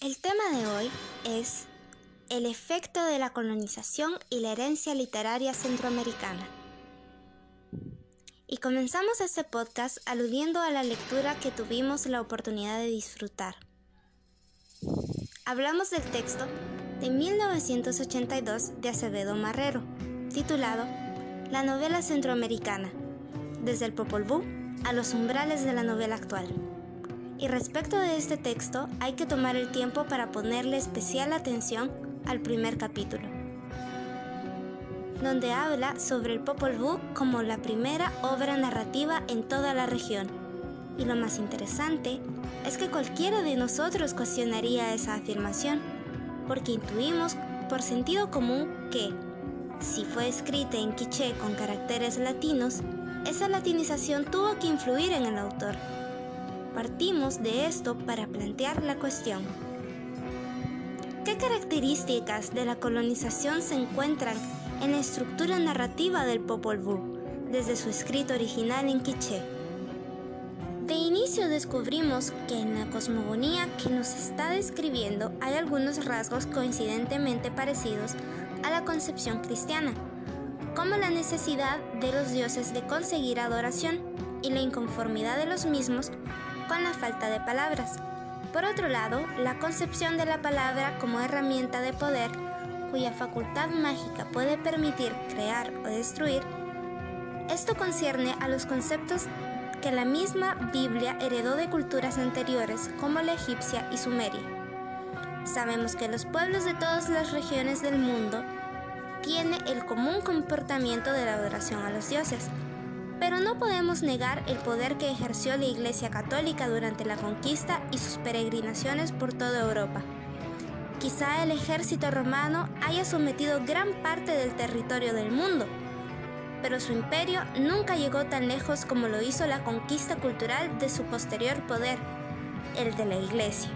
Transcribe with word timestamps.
El 0.00 0.16
tema 0.16 0.42
de 0.56 0.66
hoy 0.66 0.90
es 1.26 1.66
el 2.30 2.46
efecto 2.46 3.04
de 3.04 3.18
la 3.18 3.34
colonización 3.34 4.14
y 4.30 4.40
la 4.40 4.52
herencia 4.52 4.94
literaria 4.94 5.52
centroamericana. 5.52 6.48
Y 8.46 8.56
comenzamos 8.56 9.20
este 9.20 9.44
podcast 9.44 9.98
aludiendo 10.06 10.62
a 10.62 10.70
la 10.70 10.84
lectura 10.84 11.38
que 11.38 11.50
tuvimos 11.50 12.06
la 12.06 12.22
oportunidad 12.22 12.78
de 12.78 12.86
disfrutar. 12.86 13.56
Hablamos 15.44 15.90
del 15.90 16.10
texto 16.10 16.46
de 17.02 17.10
1982 17.10 18.80
de 18.80 18.88
Acevedo 18.88 19.34
Marrero, 19.34 19.82
titulado 20.32 20.86
La 21.50 21.62
novela 21.62 22.00
centroamericana, 22.00 22.90
desde 23.62 23.84
el 23.84 23.92
Popol 23.92 24.24
Vuh 24.24 24.44
a 24.86 24.94
los 24.94 25.12
umbrales 25.12 25.62
de 25.62 25.74
la 25.74 25.82
novela 25.82 26.14
actual. 26.14 26.79
Y 27.40 27.48
respecto 27.48 27.98
de 27.98 28.18
este 28.18 28.36
texto, 28.36 28.86
hay 29.00 29.14
que 29.14 29.24
tomar 29.24 29.56
el 29.56 29.72
tiempo 29.72 30.04
para 30.04 30.30
ponerle 30.30 30.76
especial 30.76 31.32
atención 31.32 31.90
al 32.26 32.40
primer 32.40 32.76
capítulo, 32.76 33.26
donde 35.22 35.50
habla 35.50 35.98
sobre 35.98 36.34
el 36.34 36.40
Popol 36.40 36.76
Vuh 36.76 36.98
como 37.14 37.40
la 37.40 37.56
primera 37.56 38.12
obra 38.20 38.58
narrativa 38.58 39.22
en 39.28 39.42
toda 39.42 39.72
la 39.72 39.86
región. 39.86 40.28
Y 40.98 41.06
lo 41.06 41.16
más 41.16 41.38
interesante 41.38 42.20
es 42.66 42.76
que 42.76 42.90
cualquiera 42.90 43.40
de 43.40 43.56
nosotros 43.56 44.12
cuestionaría 44.12 44.92
esa 44.92 45.14
afirmación, 45.14 45.80
porque 46.46 46.72
intuimos 46.72 47.36
por 47.70 47.80
sentido 47.80 48.30
común 48.30 48.68
que, 48.90 49.14
si 49.80 50.04
fue 50.04 50.28
escrita 50.28 50.76
en 50.76 50.92
quiché 50.92 51.32
con 51.38 51.54
caracteres 51.54 52.18
latinos, 52.18 52.82
esa 53.26 53.48
latinización 53.48 54.26
tuvo 54.26 54.58
que 54.58 54.66
influir 54.66 55.12
en 55.12 55.24
el 55.24 55.38
autor. 55.38 55.74
Partimos 56.74 57.42
de 57.42 57.66
esto 57.66 57.96
para 57.98 58.26
plantear 58.26 58.82
la 58.84 58.94
cuestión. 58.96 59.42
¿Qué 61.24 61.36
características 61.36 62.54
de 62.54 62.64
la 62.64 62.76
colonización 62.76 63.60
se 63.60 63.74
encuentran 63.74 64.36
en 64.80 64.92
la 64.92 65.00
estructura 65.00 65.58
narrativa 65.58 66.24
del 66.24 66.40
Popol 66.40 66.78
Vuh 66.78 67.18
desde 67.50 67.76
su 67.76 67.90
escrito 67.90 68.34
original 68.34 68.88
en 68.88 69.00
quiché? 69.00 69.42
De 70.86 70.94
inicio 70.94 71.48
descubrimos 71.48 72.32
que 72.46 72.58
en 72.58 72.78
la 72.78 72.88
cosmogonía 72.90 73.68
que 73.76 73.90
nos 73.90 74.08
está 74.08 74.50
describiendo 74.50 75.32
hay 75.40 75.54
algunos 75.54 76.04
rasgos 76.04 76.46
coincidentemente 76.46 77.50
parecidos 77.50 78.14
a 78.62 78.70
la 78.70 78.84
concepción 78.84 79.40
cristiana 79.40 79.92
como 80.74 80.96
la 80.96 81.10
necesidad 81.10 81.78
de 82.00 82.12
los 82.12 82.32
dioses 82.32 82.72
de 82.72 82.86
conseguir 82.86 83.40
adoración 83.40 84.00
y 84.42 84.50
la 84.50 84.60
inconformidad 84.60 85.36
de 85.36 85.46
los 85.46 85.66
mismos 85.66 86.10
con 86.70 86.84
la 86.84 86.94
falta 86.94 87.28
de 87.28 87.40
palabras. 87.40 87.96
Por 88.52 88.64
otro 88.64 88.86
lado, 88.86 89.26
la 89.38 89.58
concepción 89.58 90.16
de 90.16 90.24
la 90.24 90.40
palabra 90.40 90.96
como 91.00 91.18
herramienta 91.20 91.80
de 91.80 91.92
poder, 91.92 92.30
cuya 92.92 93.10
facultad 93.10 93.70
mágica 93.70 94.24
puede 94.26 94.56
permitir 94.56 95.12
crear 95.30 95.72
o 95.84 95.88
destruir, 95.88 96.44
esto 97.50 97.74
concierne 97.74 98.36
a 98.38 98.46
los 98.46 98.66
conceptos 98.66 99.24
que 99.82 99.90
la 99.90 100.04
misma 100.04 100.70
Biblia 100.72 101.18
heredó 101.20 101.56
de 101.56 101.68
culturas 101.68 102.18
anteriores 102.18 102.88
como 103.00 103.20
la 103.20 103.32
egipcia 103.32 103.88
y 103.90 103.98
sumeria. 103.98 104.40
Sabemos 105.42 105.96
que 105.96 106.06
los 106.06 106.24
pueblos 106.24 106.64
de 106.64 106.74
todas 106.74 107.08
las 107.08 107.32
regiones 107.32 107.82
del 107.82 107.98
mundo 107.98 108.44
tiene 109.22 109.58
el 109.66 109.84
común 109.86 110.20
comportamiento 110.20 111.12
de 111.12 111.24
la 111.24 111.34
adoración 111.34 111.82
a 111.82 111.90
los 111.90 112.08
dioses. 112.08 112.48
Pero 113.20 113.38
no 113.38 113.58
podemos 113.58 114.02
negar 114.02 114.42
el 114.48 114.56
poder 114.56 114.96
que 114.96 115.10
ejerció 115.10 115.56
la 115.58 115.66
Iglesia 115.66 116.10
Católica 116.10 116.68
durante 116.68 117.04
la 117.04 117.16
conquista 117.16 117.82
y 117.92 117.98
sus 117.98 118.16
peregrinaciones 118.16 119.12
por 119.12 119.34
toda 119.34 119.60
Europa. 119.60 120.00
Quizá 120.98 121.42
el 121.42 121.50
ejército 121.50 122.10
romano 122.10 122.68
haya 122.82 123.04
sometido 123.04 123.60
gran 123.64 123.92
parte 124.02 124.32
del 124.32 124.54
territorio 124.56 125.12
del 125.12 125.30
mundo, 125.30 125.66
pero 126.62 126.80
su 126.80 126.92
imperio 126.92 127.40
nunca 127.58 127.96
llegó 127.96 128.24
tan 128.24 128.48
lejos 128.48 128.84
como 128.86 129.06
lo 129.06 129.20
hizo 129.22 129.46
la 129.46 129.64
conquista 129.64 130.16
cultural 130.16 130.78
de 130.78 130.88
su 130.88 131.02
posterior 131.04 131.56
poder, 131.66 131.98
el 132.76 132.94
de 132.96 133.04
la 133.04 133.16
Iglesia. 133.16 133.70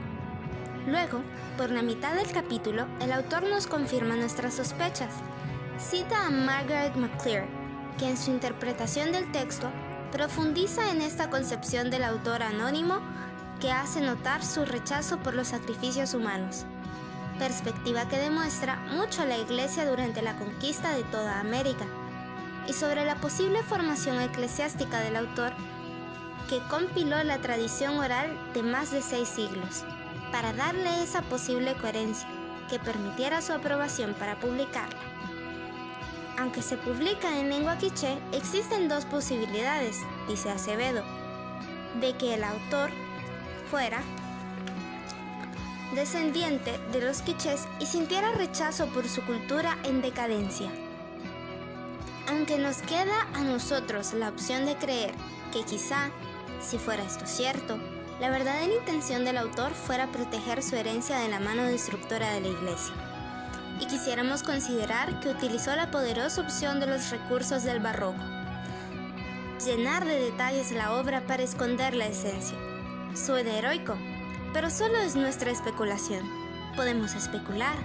Luego, 0.86 1.22
por 1.56 1.70
la 1.70 1.82
mitad 1.82 2.14
del 2.14 2.30
capítulo, 2.30 2.86
el 3.00 3.12
autor 3.12 3.42
nos 3.44 3.66
confirma 3.66 4.16
nuestras 4.16 4.54
sospechas. 4.54 5.12
Cita 5.78 6.26
a 6.26 6.30
Margaret 6.30 6.94
McClear, 6.94 7.46
que 7.98 8.08
en 8.08 8.16
su 8.16 8.30
interpretación 8.30 9.12
del 9.12 9.30
texto 9.32 9.70
profundiza 10.12 10.90
en 10.90 11.02
esta 11.02 11.30
concepción 11.30 11.90
del 11.90 12.04
autor 12.04 12.42
anónimo 12.42 13.00
que 13.60 13.72
hace 13.72 14.00
notar 14.00 14.44
su 14.44 14.64
rechazo 14.64 15.18
por 15.18 15.34
los 15.34 15.48
sacrificios 15.48 16.14
humanos, 16.14 16.66
perspectiva 17.38 18.08
que 18.08 18.18
demuestra 18.18 18.76
mucho 18.92 19.24
la 19.24 19.38
Iglesia 19.38 19.88
durante 19.88 20.22
la 20.22 20.36
conquista 20.36 20.94
de 20.94 21.02
toda 21.04 21.40
América, 21.40 21.84
y 22.66 22.72
sobre 22.72 23.04
la 23.04 23.16
posible 23.16 23.62
formación 23.62 24.20
eclesiástica 24.20 25.00
del 25.00 25.16
autor 25.16 25.52
que 26.48 26.60
compiló 26.68 27.22
la 27.24 27.38
tradición 27.38 27.98
oral 27.98 28.36
de 28.54 28.62
más 28.62 28.90
de 28.90 29.02
seis 29.02 29.28
siglos 29.28 29.84
para 30.32 30.52
darle 30.52 31.02
esa 31.02 31.22
posible 31.22 31.74
coherencia 31.74 32.28
que 32.68 32.78
permitiera 32.78 33.42
su 33.42 33.52
aprobación 33.52 34.14
para 34.14 34.38
publicarla. 34.40 35.13
Aunque 36.38 36.62
se 36.62 36.76
publica 36.76 37.38
en 37.38 37.48
lengua 37.48 37.78
quiché, 37.78 38.18
existen 38.32 38.88
dos 38.88 39.04
posibilidades, 39.04 40.00
dice 40.28 40.50
Acevedo, 40.50 41.02
de 42.00 42.14
que 42.16 42.34
el 42.34 42.44
autor 42.44 42.90
fuera 43.70 44.02
descendiente 45.94 46.78
de 46.92 47.00
los 47.00 47.22
quichés 47.22 47.68
y 47.78 47.86
sintiera 47.86 48.32
rechazo 48.32 48.88
por 48.88 49.08
su 49.08 49.22
cultura 49.22 49.78
en 49.84 50.02
decadencia. 50.02 50.70
Aunque 52.28 52.58
nos 52.58 52.78
queda 52.78 53.28
a 53.34 53.42
nosotros 53.42 54.12
la 54.14 54.28
opción 54.28 54.66
de 54.66 54.76
creer 54.76 55.12
que 55.52 55.62
quizá, 55.62 56.10
si 56.60 56.78
fuera 56.78 57.04
esto 57.04 57.26
cierto, 57.26 57.78
la 58.20 58.30
verdadera 58.30 58.72
intención 58.74 59.24
del 59.24 59.38
autor 59.38 59.72
fuera 59.72 60.10
proteger 60.10 60.62
su 60.62 60.74
herencia 60.76 61.18
de 61.18 61.28
la 61.28 61.40
mano 61.40 61.64
destructora 61.64 62.32
de 62.32 62.40
la 62.40 62.48
Iglesia. 62.48 62.94
Y 63.80 63.86
quisiéramos 63.86 64.42
considerar 64.42 65.20
que 65.20 65.28
utilizó 65.28 65.74
la 65.74 65.90
poderosa 65.90 66.40
opción 66.40 66.80
de 66.80 66.86
los 66.86 67.10
recursos 67.10 67.64
del 67.64 67.80
barroco. 67.80 68.22
Llenar 69.64 70.04
de 70.04 70.18
detalles 70.18 70.72
la 70.72 70.94
obra 70.94 71.26
para 71.26 71.42
esconder 71.42 71.94
la 71.94 72.06
esencia. 72.06 72.58
Suena 73.14 73.56
heroico, 73.56 73.96
pero 74.52 74.70
solo 74.70 74.98
es 74.98 75.16
nuestra 75.16 75.50
especulación. 75.50 76.28
Podemos 76.76 77.14
especular, 77.14 77.76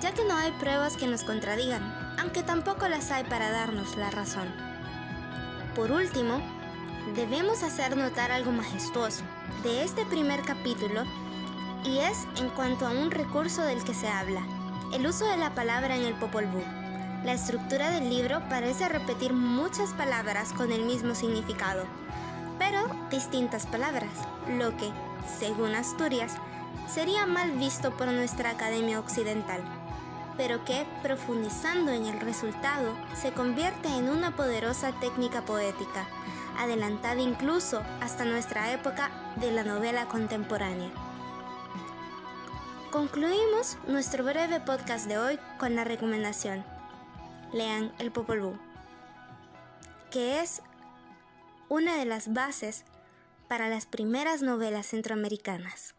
ya 0.00 0.12
que 0.12 0.24
no 0.24 0.36
hay 0.36 0.52
pruebas 0.52 0.96
que 0.96 1.06
nos 1.06 1.24
contradigan, 1.24 1.82
aunque 2.20 2.42
tampoco 2.42 2.88
las 2.88 3.10
hay 3.10 3.24
para 3.24 3.50
darnos 3.50 3.96
la 3.96 4.10
razón. 4.10 4.48
Por 5.74 5.92
último, 5.92 6.40
debemos 7.14 7.62
hacer 7.62 7.96
notar 7.96 8.32
algo 8.32 8.52
majestuoso 8.52 9.22
de 9.62 9.84
este 9.84 10.04
primer 10.06 10.42
capítulo 10.42 11.04
y 11.84 11.98
es 11.98 12.26
en 12.40 12.48
cuanto 12.50 12.86
a 12.86 12.90
un 12.90 13.10
recurso 13.10 13.62
del 13.62 13.82
que 13.84 13.94
se 13.94 14.08
habla, 14.08 14.42
el 14.92 15.06
uso 15.06 15.26
de 15.26 15.36
la 15.36 15.54
palabra 15.54 15.96
en 15.96 16.04
el 16.04 16.14
Popol 16.14 16.46
Vuh. 16.46 16.62
La 17.24 17.32
estructura 17.32 17.90
del 17.90 18.08
libro 18.08 18.40
parece 18.48 18.88
repetir 18.88 19.32
muchas 19.32 19.90
palabras 19.90 20.52
con 20.52 20.72
el 20.72 20.84
mismo 20.84 21.14
significado, 21.14 21.84
pero 22.58 22.86
distintas 23.10 23.66
palabras, 23.66 24.10
lo 24.56 24.76
que, 24.76 24.90
según 25.38 25.74
Asturias, 25.74 26.36
sería 26.88 27.26
mal 27.26 27.52
visto 27.52 27.90
por 27.96 28.08
nuestra 28.08 28.50
Academia 28.50 28.98
Occidental, 28.98 29.62
pero 30.36 30.64
que, 30.64 30.86
profundizando 31.02 31.92
en 31.92 32.06
el 32.06 32.20
resultado, 32.20 32.94
se 33.14 33.32
convierte 33.32 33.88
en 33.88 34.08
una 34.08 34.34
poderosa 34.36 34.92
técnica 35.00 35.42
poética 35.42 36.06
adelantada 36.58 37.20
incluso 37.20 37.82
hasta 38.00 38.24
nuestra 38.24 38.72
época 38.72 39.10
de 39.36 39.52
la 39.52 39.62
novela 39.62 40.06
contemporánea. 40.06 40.90
Concluimos 42.90 43.76
nuestro 43.86 44.24
breve 44.24 44.60
podcast 44.60 45.06
de 45.08 45.18
hoy 45.18 45.38
con 45.58 45.74
la 45.74 45.84
recomendación. 45.84 46.64
Lean 47.52 47.92
El 47.98 48.10
Popol 48.10 48.40
Vuh, 48.40 48.58
que 50.10 50.40
es 50.40 50.62
una 51.68 51.96
de 51.96 52.06
las 52.06 52.32
bases 52.32 52.86
para 53.46 53.68
las 53.68 53.84
primeras 53.84 54.40
novelas 54.40 54.86
centroamericanas. 54.86 55.94